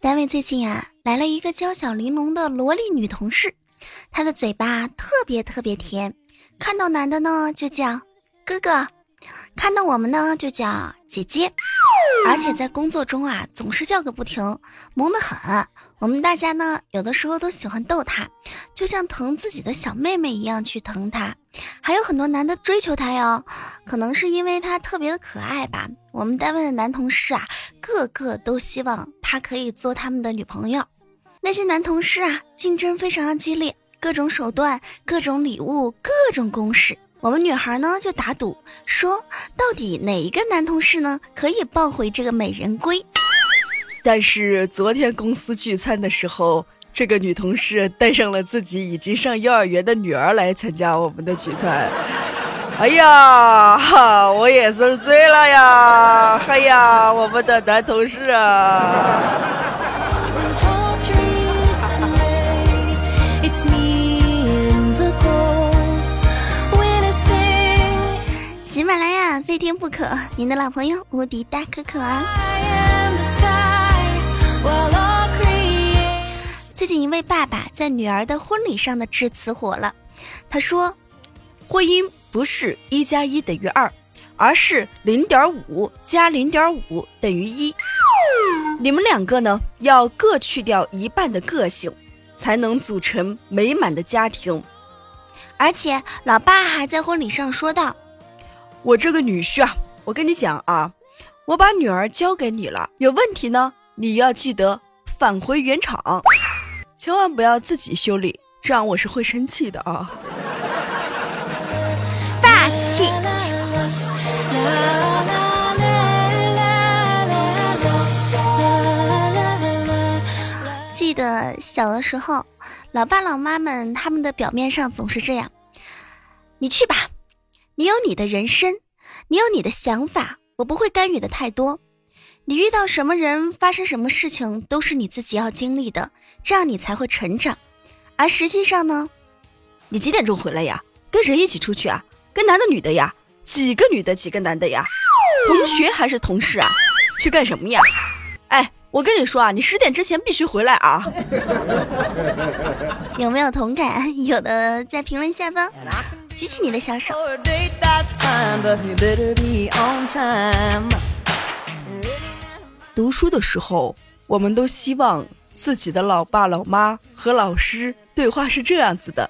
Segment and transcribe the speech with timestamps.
[0.00, 3.54] 单位最近啊，来了一个娇小玲珑的萝莉女同事，
[4.10, 6.14] 她的嘴巴特别特别甜，
[6.58, 8.00] 看到男的呢就叫
[8.44, 8.86] 哥哥，
[9.56, 11.50] 看到我们呢就叫姐姐，
[12.26, 14.58] 而且在工作中啊总是叫个不停，
[14.92, 15.66] 萌得很。
[16.00, 18.28] 我们大家呢有的时候都喜欢逗她，
[18.74, 21.34] 就像疼自己的小妹妹一样去疼她。
[21.80, 23.42] 还有很多男的追求她哟，
[23.86, 25.88] 可能是因为她特别的可爱吧。
[26.14, 27.44] 我们单位的男同事啊，
[27.80, 29.08] 个个都希望。
[29.20, 30.80] 他可以做他们的女朋友，
[31.40, 36.96] 那些男同事啊，竞争非常的激烈，各种手段、各种礼物、各种攻势。
[37.18, 39.18] 我们女孩呢就打赌，说
[39.56, 43.04] 到底哪一个男同事呢可以抱回这个美人归？
[44.04, 51.90] 但是昨天公司聚餐的时候，这个女同事带上了自己已经上幼儿园的女儿来参加我们的聚餐。
[52.76, 56.40] 哎呀，哈，我也是醉了呀！
[56.48, 59.40] 哎呀，我们的男同事啊！
[68.64, 70.06] 喜马拉雅非听不可，
[70.36, 72.24] 您的老朋友无敌大可可啊！
[76.74, 79.94] 最近一位爸爸在女儿的婚礼上的致辞火了，
[80.50, 80.92] 他说
[81.68, 82.04] ：“婚姻。”
[82.34, 83.88] 不是一加一等于二，
[84.36, 87.72] 而是零点五加零点五等于一。
[88.80, 91.94] 你们两个呢，要各去掉一半的个性，
[92.36, 94.60] 才能组成美满的家庭。
[95.56, 97.94] 而且，老爸还在婚礼上说道
[98.82, 100.92] ：“我这个女婿啊，我跟你讲啊，
[101.46, 104.80] 我把女儿交给你了，有问题呢，你要记得
[105.20, 106.02] 返回原厂，
[106.96, 110.10] 千万不要自己修理，这样我是会生气的啊。”
[120.96, 122.44] 记得小的时候，
[122.90, 125.52] 老爸老妈们他们的表面上总是这样
[126.58, 127.08] ：“你去吧，
[127.76, 128.74] 你有你的人生，
[129.28, 131.78] 你有你的想法，我不会干预的太多。
[132.46, 136.10] 你遇到什么人，发生什么事情，都是你自己要经历的，
[136.42, 137.56] 这样你才会成长。
[138.16, 139.08] 而实际上呢，
[139.88, 140.82] 你几点钟回来呀？
[141.10, 142.04] 跟谁一起出去啊？
[142.32, 143.14] 跟男的女的呀？
[143.44, 144.84] 几个女的，几个男的呀？
[145.46, 146.70] 同学还是同事啊？
[147.20, 147.80] 去干什么呀？
[148.48, 151.02] 哎。”我跟你说啊，你十点之前必须回来啊！
[153.18, 154.24] 有没有同感？
[154.24, 155.68] 有的在评论下方
[156.32, 157.12] 举起你的小手。
[162.94, 163.96] 读书的时候，
[164.28, 169.28] 我们都希望自己的老爸老妈和老师对话是这样子的：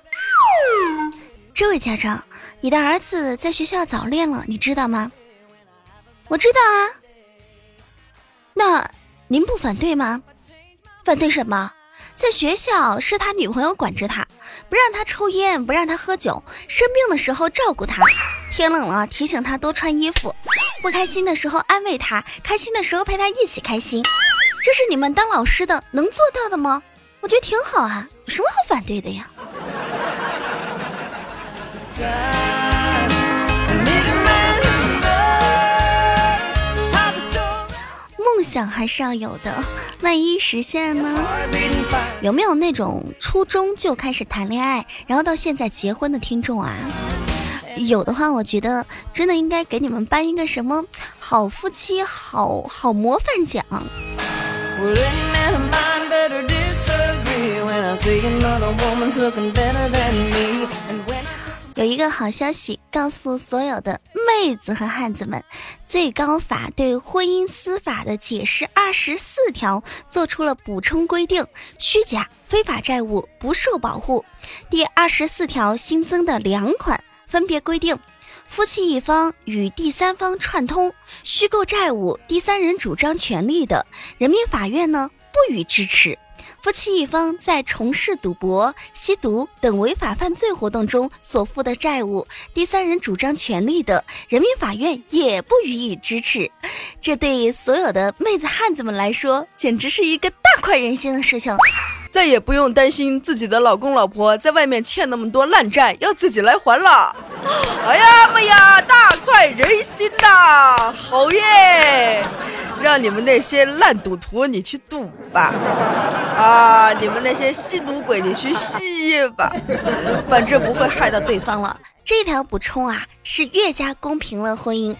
[1.54, 2.22] 这位家长，
[2.64, 5.12] 你的儿子在学校早恋了，你知道吗？
[6.28, 6.88] 我知道啊。
[8.54, 8.91] 那。
[9.28, 10.22] 您不反对吗？
[11.04, 11.70] 反对什么？
[12.16, 14.26] 在学校是他女朋友管着他，
[14.70, 18.03] 不让他抽烟，不让他喝酒，生病的时候照顾他，
[18.50, 20.34] 天冷了提醒他多穿衣服，
[20.80, 24.03] 不开心的时候安慰他，开心的时候陪他一起开心。
[24.64, 26.82] 这是你们当老师的能做到的吗？
[27.20, 29.28] 我觉得挺好啊，有什么好反对的呀？
[38.54, 39.53] 想还是要有的，
[40.03, 41.26] 万一实现呢？
[42.20, 46.72] 有没有那种初中就开始谈恋爱，然后到现在结婚的听众啊？
[47.78, 50.84] 有的话，我觉得真的应该给你们颁一个什么
[51.19, 53.65] 好夫妻、好好模范奖。
[61.76, 65.42] 有一个好消息，告诉所有的妹子和汉子们，
[65.84, 71.44] 最高法对婚姻司法的解释二十四条做出了补充规定，
[71.76, 74.24] 虚假非法债务不受保护。
[74.70, 77.98] 第二十四条新增的两款分别规定：
[78.47, 80.94] 夫妻一方与第三方串通
[81.24, 83.84] 虚构债务、第三人主张权利的，
[84.16, 86.16] 人民法院呢不予支持。
[86.65, 96.51] 夫妻一方在从事赌博、吸毒等违法犯罪活动中所负的债务，第三人主张权利的，人民法院也不予以支持。
[97.03, 101.55] 这对所有的妹子汉子们来说，简直是一个大快人心的事情，
[102.15, 107.16] 再也不用担心自己的老公老婆在外面欠那么多烂债要自己来还了。
[107.84, 110.93] 哎呀妈呀，大快人心呐！
[110.93, 112.22] 好耶！
[112.81, 115.53] 让你们那些烂赌徒，你去赌吧！
[116.39, 119.53] 啊，你们那些吸毒鬼，你去吸吧，
[120.31, 121.77] 反正不会害到对方了。
[122.05, 124.95] 这条补充啊，是越加公平了婚姻。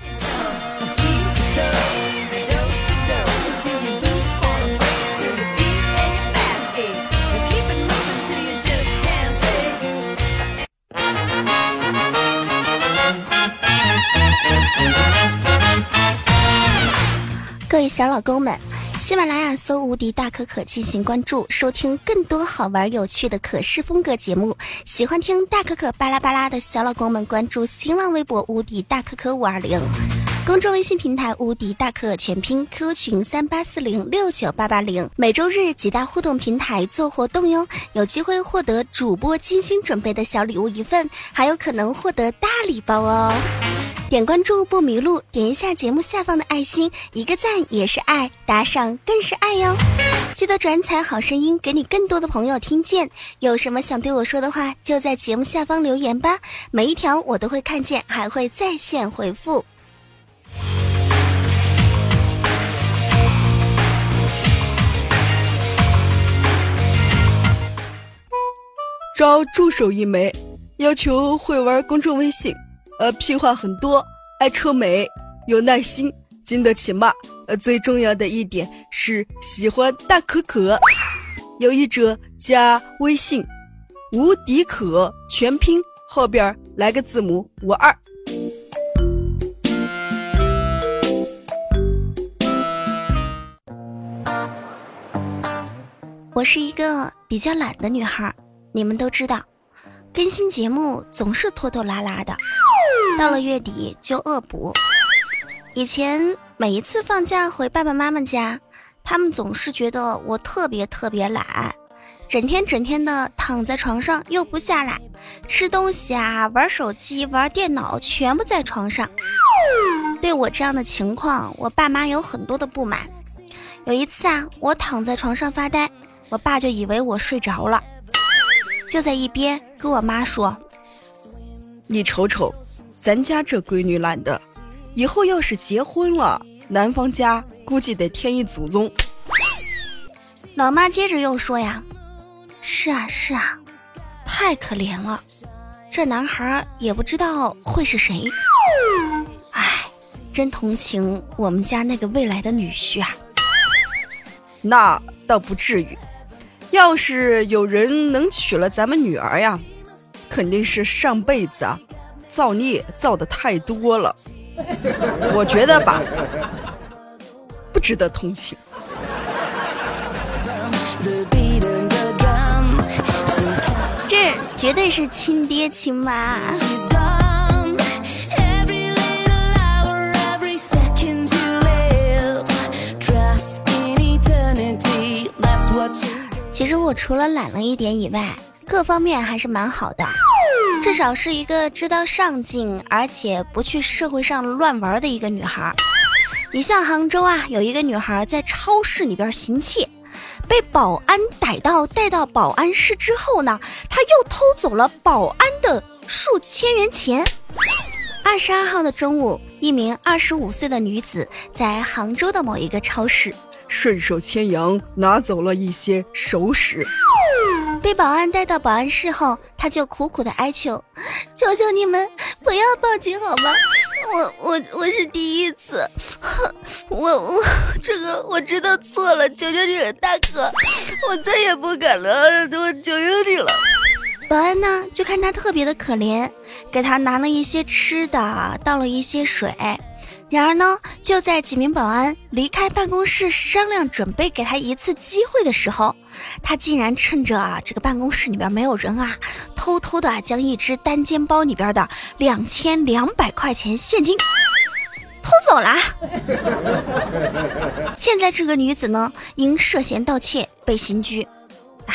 [17.75, 18.57] 各位小老公们，
[18.97, 24.57] 喜马拉雅搜“无敌大可可”进行关注，收听更多好玩有趣的可视风格节目。
[24.85, 29.81] 喜欢听大可可巴拉巴拉的小老公们，关注新浪微博“无敌大可可五二零”，
[30.47, 35.11] 公众微信平台“无敌大可全拼 ”，QQ 群三八四零六九八八零。
[35.17, 43.35] 每周日几大互动平台做活动哟，有机会获得主播精心准备的小礼物一份，还有可能获得大礼包哦。
[44.15, 49.77] 点关注不迷路，点一下节目下方的爱心，一个赞也是爱，打赏更是爱哟。
[50.37, 53.11] 记得转采好声音，给你更多的朋友听见。
[53.41, 56.39] 有什么想对我说的话，就在节目下方留言吧，
[56.71, 59.65] 每一条我都会看见，还会在线回复。
[69.19, 70.33] 招助手一枚，
[70.77, 72.55] 要求会玩公众微信。
[72.99, 74.05] 呃，屁话很多，
[74.39, 75.07] 爱臭美，
[75.49, 76.13] 有耐心，
[76.45, 77.13] 经得起骂。
[77.47, 80.79] 呃，最重要的一点是喜欢大可可。
[81.59, 83.45] 有意者加微信
[84.13, 87.95] “无敌可”全拼，后边来个字母五二。
[96.33, 98.35] 我是一个比较懒的女孩，
[98.73, 99.41] 你们都知道，
[100.15, 102.37] 更新节目总是拖拖拉拉的。
[103.19, 104.73] 到了月底就恶补。
[105.75, 108.61] 以前每一次放假回爸爸妈妈家，
[109.03, 111.75] 他们总是觉得我特别特别懒，
[112.29, 115.01] 整天整天的躺在床上又不下来，
[115.49, 119.11] 吃东西啊、玩手机、玩电脑，全部在床上。
[120.23, 123.01] 对我这样的情况，我爸妈有很多的不满。
[123.85, 125.91] 有一次啊，我躺在床上发呆，
[126.29, 127.83] 我爸就以为我睡着了，
[128.95, 130.57] 就在一边跟我妈说
[131.89, 132.55] ：“你瞅瞅。”
[133.03, 134.41] 咱家这闺女懒的，
[134.95, 138.89] 以后要是结婚了，男方家估计得添一祖宗。
[140.55, 141.83] 老妈接着又说呀
[142.63, 143.59] ：“是啊是啊，
[144.25, 145.21] 太可怜了，
[145.91, 148.23] 这男孩也不知道会是谁。
[149.51, 149.87] 唉，
[150.33, 153.09] 真同情我们家那个未来的女婿啊。”
[154.63, 155.99] 那倒不至于，
[156.75, 159.57] 要是有人能娶了咱们女儿呀，
[160.29, 161.79] 肯定是上辈子啊。
[162.35, 164.15] 造孽造的太多了，
[165.35, 166.03] 我觉得吧，
[167.73, 168.59] 不值得同情。
[174.09, 176.41] 这绝对是亲爹亲妈。
[186.55, 188.33] 其实我除了懒了一点以外，
[188.65, 190.07] 各方面还是蛮好的。
[190.85, 195.75] 至少是一个知道上进，而且不去社会上乱玩的一个女孩。
[196.53, 199.89] 你像杭州啊，有一个女孩在超市里边行窃，
[200.49, 203.59] 被保安逮到，带到保安室之后呢，
[203.91, 207.27] 她又偷走了保安的数千元钱。
[208.23, 213.35] 二十二号的中午，一名二十五岁的女子在杭州的某一个超市
[213.75, 216.87] 顺手牵羊拿走了一些首饰。
[217.83, 220.83] 被保安带到保安室后，他就苦苦的哀求
[221.35, 222.09] ：“求求你们
[222.43, 223.51] 不要报警好吗？
[224.15, 225.85] 我我我是第一次，
[226.89, 227.45] 我我
[227.83, 230.51] 这个我知道错了，求求你了，大哥，
[231.11, 233.53] 我再也不敢了，我求求你了。”
[234.31, 236.31] 保安呢，就看他特别的可怜，
[236.73, 239.55] 给他拿了一些吃的，倒了一些水。
[240.31, 245.95] 然而呢，就在几名保安离开办公室商量准备给他一次机会的时候，
[246.43, 249.17] 他竟然趁着啊这个办公室里边没有人啊，
[249.55, 251.89] 偷偷的将一只单肩包里边的
[252.19, 254.17] 两千两百块钱现金
[255.23, 255.77] 偷走了。
[257.97, 261.27] 现在这个女子呢，因涉嫌盗窃被刑拘。
[261.87, 261.95] 哎，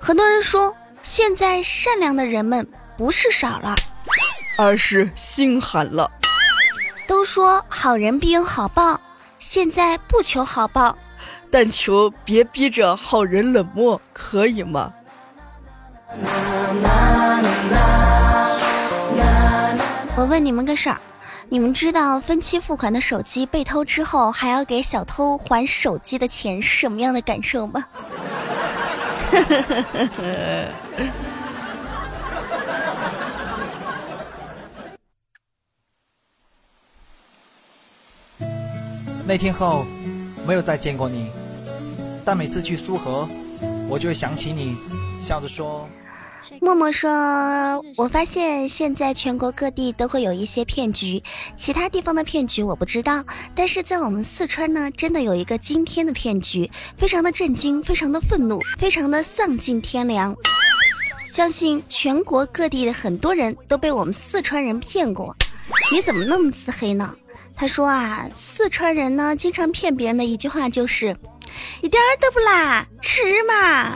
[0.00, 2.66] 很多人说，现在善良的人们
[2.96, 3.74] 不是少了，
[4.58, 6.10] 而是心寒了。
[7.06, 9.00] 都说好人必有好报，
[9.38, 10.96] 现在不求好报，
[11.50, 14.92] 但求别逼着好人冷漠，可以吗？
[20.16, 20.98] 我问你们个事儿，
[21.48, 27.84] 你们知道分期付款的手机被偷之后，还要给小偷还手机的钱是什么样的感受吗？
[39.28, 39.84] 那天后，
[40.46, 41.26] 没有再见过你，
[42.24, 43.28] 但每次去苏河，
[43.88, 44.76] 我就会想起你，
[45.20, 45.88] 笑着说
[46.62, 47.10] ：“默默说
[47.98, 51.20] ：“我发现现在全国各地都会有一些骗局，
[51.56, 60.36] 其他地方的骗局我不知道，但是在我们四川呢，真的有一个惊天的骗局，非常的震惊，非常的愤怒，非常的丧尽天良。
[61.26, 65.34] 相信全国各地的很多人都被我们四川人骗过。
[65.92, 67.14] 你怎么那么自黑呢？”
[67.56, 71.16] 他说啊，四川人呢，经常骗别人的一句话就是
[71.80, 73.92] ：“一点儿都不辣，吃嘛。”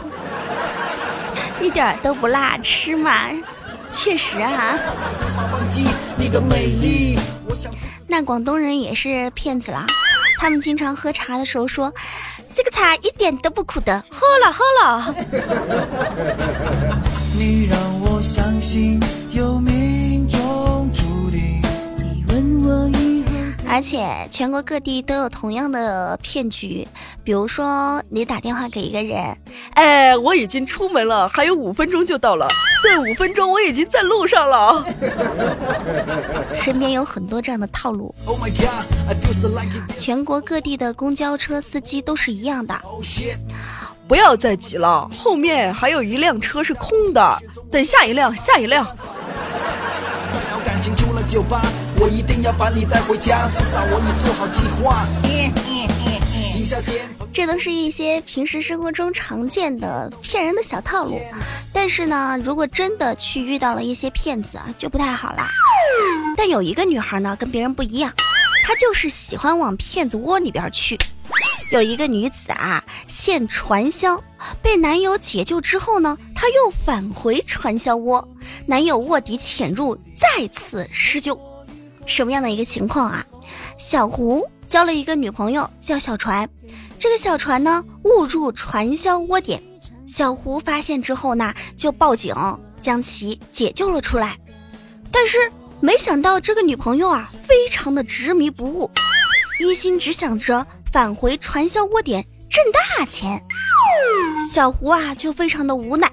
[1.60, 3.12] 一点都不辣，吃嘛？
[3.92, 4.78] 确实啊。
[8.08, 9.86] 那广东人也是骗子啦，
[10.38, 11.92] 他们经常喝茶的时候说
[12.54, 15.14] ：“这个茶一点都不苦的，喝了喝了。
[17.38, 18.98] ”你让我相信
[19.30, 19.58] 有
[23.72, 26.86] 而且全国各地都有同样的骗局，
[27.22, 29.36] 比如说你打电话给一个人，
[29.74, 32.48] 哎，我已经出门了，还有五分钟就到了。
[32.82, 34.84] 对，五分钟我已经在路上了。
[36.52, 38.12] 身边有很多这样的套路。
[40.00, 42.74] 全国各地的公交车司机都是一样的。
[44.08, 47.38] 不要再挤了，后面还有一辆车是空的，
[47.70, 48.84] 等下一辆，下一辆。
[51.30, 51.62] 酒吧
[51.96, 55.06] 我一定要把你带回家，至少我已做好计划。
[57.32, 61.20] 这都是一些平时生活中常见的骗人的小套路，
[61.72, 65.48] 但是呢，如果真的去遇到了一些骗子啊，就不太好啦。
[66.36, 68.12] 但有一个女孩呢，跟别人不一样，
[68.66, 70.98] 她就是喜欢往骗子窝里边去。
[71.70, 74.20] 有一个女子啊，现传销，
[74.60, 78.26] 被男友解救之后呢，她又返回传销窝，
[78.64, 81.38] 男友卧底潜入，再次施救。
[82.06, 83.22] 什么样的一个情况啊？
[83.76, 86.48] 小胡交了一个女朋友叫小船，
[86.98, 89.62] 这个小船呢误入传销窝点，
[90.08, 92.34] 小胡发现之后呢就报警
[92.80, 94.38] 将其解救了出来。
[95.12, 95.36] 但是
[95.78, 98.90] 没想到这个女朋友啊非常的执迷不悟，
[99.60, 103.44] 一心只想着返回传销窝点挣大钱。
[104.50, 106.10] 小胡啊就非常的无奈，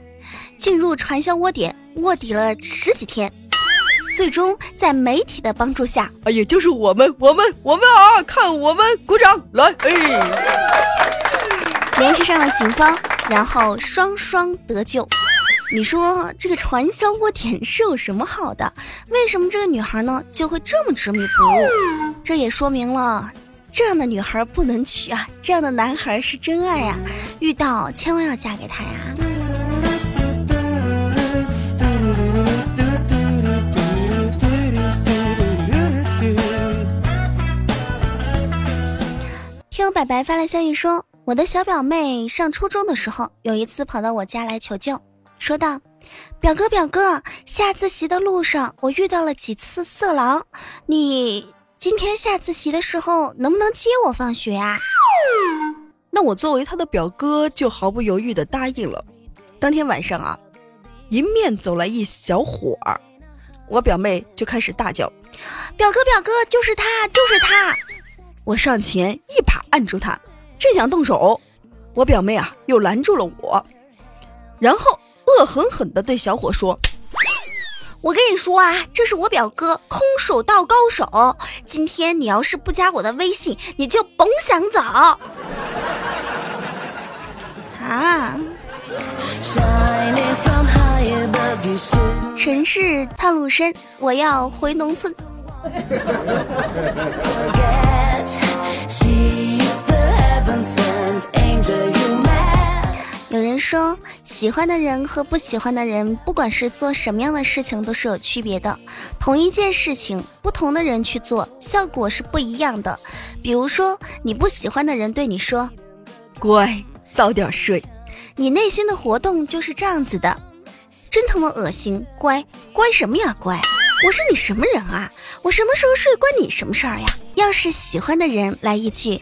[0.57, 3.31] 进入传销窝点卧底了十几天。
[4.15, 8.23] 最终在媒体的帮助下，哎呀，就是我们，我们，我们啊！
[8.23, 9.71] 看我们，鼓掌来！
[9.77, 9.91] 哎，
[11.99, 12.97] 联系上了警方，
[13.29, 15.07] 然后双双得救。
[15.71, 18.73] 你说这个传销窝点是有什么好的？
[19.09, 21.69] 为什么这个女孩呢就会这么执迷不悟？
[22.23, 23.31] 这也说明了
[23.71, 26.95] 这样的女孩不能娶啊，这样的男孩是真爱呀，
[27.39, 28.89] 遇到千万要嫁给他呀。
[39.97, 45.01] 白白发来消息说，我的小表妹上初中的时候，有一次跑到我家来求救，
[45.39, 45.81] 说道
[46.39, 50.45] ：“表哥表哥，下自习的路上我遇到了几次色狼，
[50.85, 54.77] 你今天下自习的时候能不能接我放学啊？”
[56.13, 59.03] 那我作为他的表哥，就毫不犹豫的答应了。
[59.59, 60.37] 当天晚上啊，
[61.09, 63.01] 迎面走来一小伙儿，
[63.67, 65.11] 我表妹就开始大叫
[65.75, 67.75] ：“表哥表哥，就是他，就是他！”
[68.47, 70.17] 我上前一把按住他，
[70.57, 71.37] 正想动手，
[71.93, 73.61] 我表妹啊又拦住了我，
[74.57, 76.79] 然后恶狠狠地对小伙说
[77.99, 81.35] ：“我跟你说啊，这是我表哥，空手道高手。
[81.65, 84.79] 今天你要是不加我的微信，你就甭想走。
[87.83, 88.39] ”啊！
[92.37, 95.13] 城市套路深，我要回农村。
[103.57, 108.77] 说，喜欢的人和不喜欢的人，不管是做什么样的事情，都是有区别的。
[109.19, 112.99] 同一件事情，不同的人去做，效果是不一样的。
[113.41, 115.69] 比如说，你不喜欢的人对你说
[116.39, 117.83] ：“乖，早点睡。”
[118.35, 120.39] 你内心的活动就是这样子的，
[121.09, 122.05] 真他妈恶心！
[122.19, 123.35] 乖乖什么呀？
[123.39, 123.59] 乖，
[124.05, 125.11] 我是你什么人啊？
[125.41, 127.05] 我什么时候睡关你什么事儿呀？
[127.35, 129.21] 要是喜欢的人来一句：“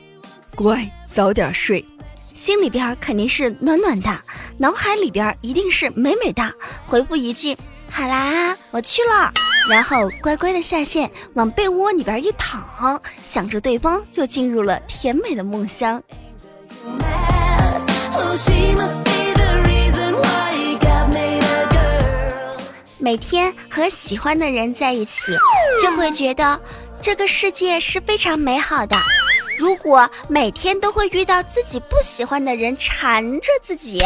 [0.55, 1.85] 乖，早点睡。”
[2.35, 4.19] 心里边肯定是暖暖的，
[4.57, 6.53] 脑海里边一定是美美的。
[6.85, 7.57] 回复一句
[7.89, 9.31] “好啦，我去了”，
[9.69, 16.01] 然后乖乖的下线，往被窝里边一躺，想着对方就进入了甜美的梦乡。
[22.97, 25.31] 每天和喜欢的人在一起，
[25.81, 26.59] 就会觉得
[27.01, 28.97] 这个世界是非常美好的。
[29.57, 33.99] 如果每天都会遇到自己不喜欢的人缠着自己，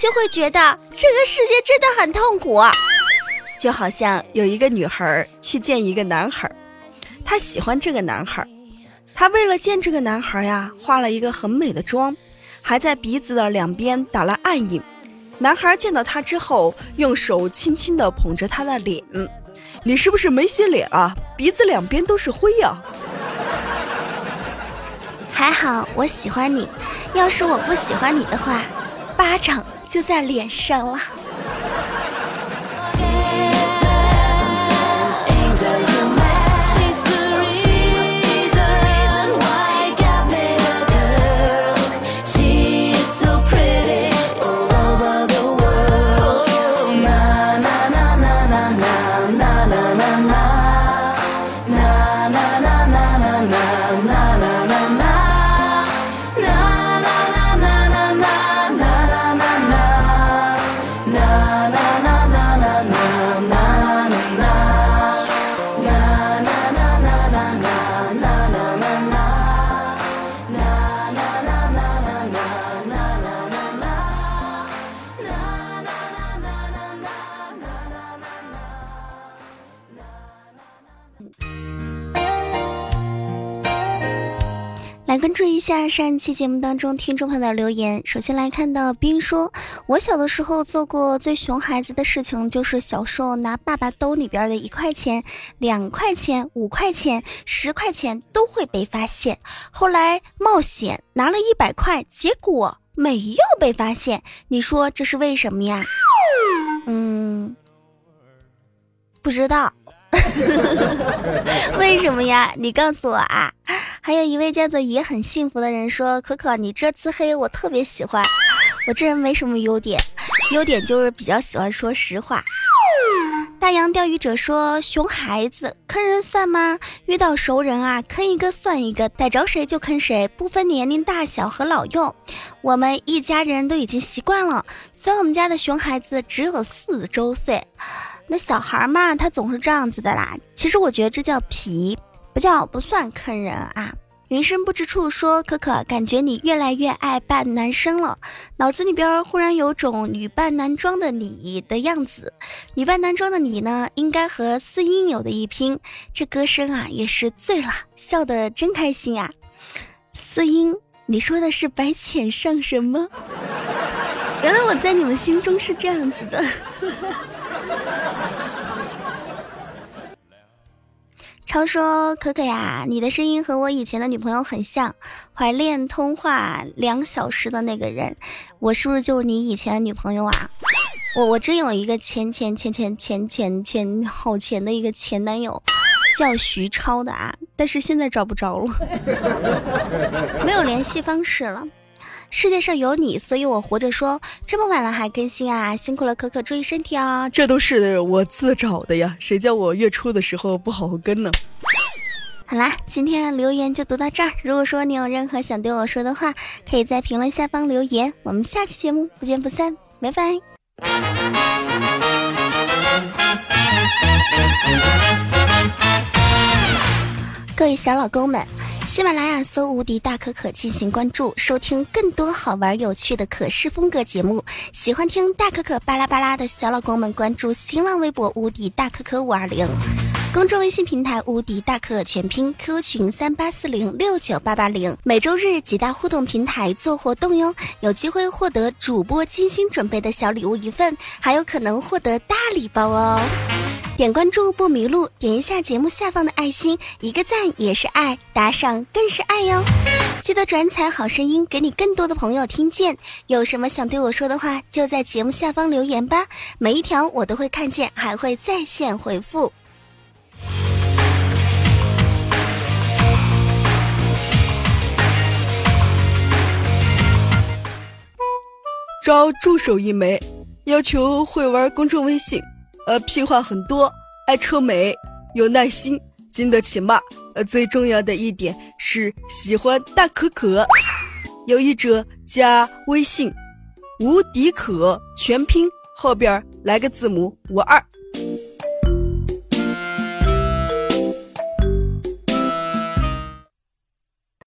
[0.00, 2.60] 就会觉得这个世界真的很痛苦。
[3.58, 6.50] 就好像有一个女孩去见一个男孩，
[7.24, 8.46] 她喜欢这个男孩，
[9.14, 12.14] 她为了见这个男孩呀，化了一个很美的妆，
[12.62, 14.82] 还在鼻子的两边打了暗影。
[15.38, 19.02] 男孩见到她之后，用手轻轻地捧着她的脸
[19.82, 21.14] ：“你是不是没洗脸啊？
[21.36, 22.80] 鼻子两边都是灰呀。”
[25.34, 26.68] 还好我喜欢你，
[27.12, 28.62] 要是我不喜欢你的话，
[29.16, 30.98] 巴掌就在脸上了。
[85.64, 88.02] 下上期节目当中听众朋友的留言。
[88.04, 89.50] 首先来看到冰说
[89.88, 95.24] ：“我小的时候做过最熊孩子的事情，就是小时候拿爸爸兜里边的一块钱、
[95.56, 99.38] 两块钱、五块钱、十块钱都会被发现。
[99.70, 104.22] 后来冒险拿了一百块，结果没有被发现。
[104.48, 105.82] 你说这是为什么呀？
[106.84, 107.56] 嗯，
[109.22, 109.72] 不知道。”
[111.78, 112.52] 为什么呀？
[112.56, 113.52] 你告诉我啊！
[114.00, 118.24] 还有一位叫做也很幸福的人说：“可可，你这次黑我特别喜欢。
[118.86, 119.98] 我这人没什么优点，
[120.52, 122.44] 优点就是比较喜欢说实话。”
[123.64, 126.78] 大洋钓鱼者说：“熊孩子坑人算吗？
[127.06, 132.14] 遇到熟人啊，坑一个算一个，逮着谁就坑谁，不分年龄大小和老幼。
[132.60, 134.66] 我们一家人都已经习惯了。
[134.94, 137.66] 虽然我们家的熊孩子只有四周岁。”
[138.28, 140.36] 那小孩嘛，他总是这样子的啦。
[140.54, 141.96] 其实我觉得这叫皮，
[142.34, 143.94] 不叫不算坑人啊。
[144.34, 148.18] 云深不知处说，可可感觉你越来越爱扮男生了，
[148.56, 152.32] 脑子里边忽然有种女扮男装的你的样子。
[152.74, 155.78] 女扮男装的你呢，应该和四音有的一拼。
[156.12, 159.30] 这歌声啊，也是醉了，笑得真开心啊。
[160.12, 160.74] 四音，
[161.06, 163.08] 你说的是白浅上什么？
[164.42, 166.44] 原来我在你们心中是这样子的。
[171.46, 174.94] 超说：“可可呀，你的声音和我以前的女朋友很像，
[175.32, 178.16] 怀恋通话两小时的那个人，
[178.58, 180.50] 我是不是就是你以前的女朋友啊？
[181.16, 185.62] 我我真有一个前前前前前前前好前的一个前男友，
[186.18, 188.74] 叫徐超的啊，但是现在找不着了，
[190.44, 191.62] 没有联系方式了。”
[192.36, 193.92] 世界上有你，所以我活着。
[193.92, 197.28] 说这么晚了还更新啊，辛苦了，可可注意身体啊。
[197.28, 201.30] 这都是我自找的呀，谁叫我月初的时候不好好跟呢？
[202.44, 204.32] 好啦，今天的留言就读到这儿。
[204.42, 206.34] 如果说你有任何想对我说的话，
[206.68, 208.12] 可以在评论下方留言。
[208.24, 210.32] 我们下期节目不见不散，拜拜。
[217.56, 218.44] 各位小老公们。
[218.86, 224.44] 喜马拉雅搜“无敌大可可”进行关注，收听更多好玩有趣的可视风格节目。
[224.72, 229.66] 喜欢听大可可巴拉巴拉的小老公们，关注新浪微博“无敌大可可五二零”，
[230.32, 234.96] 公众微信平台“无敌大可可全拼 ”，QQ 群三八四零六九八八零。
[235.02, 243.20] 每周日几大互动平台做活动哟，有机会获得主播精心准备的小礼物一份，还有可能获得大礼包哦。
[243.96, 249.62] 点关注不迷路，点一下节目下方的爱心，一个赞也是爱，打赏更是爱哟。
[250.20, 252.96] 记得转采好声音，给你更多的朋友听见。
[253.28, 256.26] 有什么想对我说的话，就在节目下方留言吧，
[256.58, 259.52] 每一条我都会看见，还会在线回复。
[269.04, 270.20] 招助手一枚，
[270.64, 272.42] 要求会玩公众微信。
[272.86, 273.90] 呃，屁话很多，
[274.26, 274.94] 爱臭美，
[275.34, 275.98] 有耐心，
[276.32, 277.00] 经得起骂。
[277.34, 280.66] 呃，最重要的一点是喜欢大可可。
[281.46, 283.32] 有意者加微信，
[284.00, 287.82] 无敌可全拼后边来个字母五二。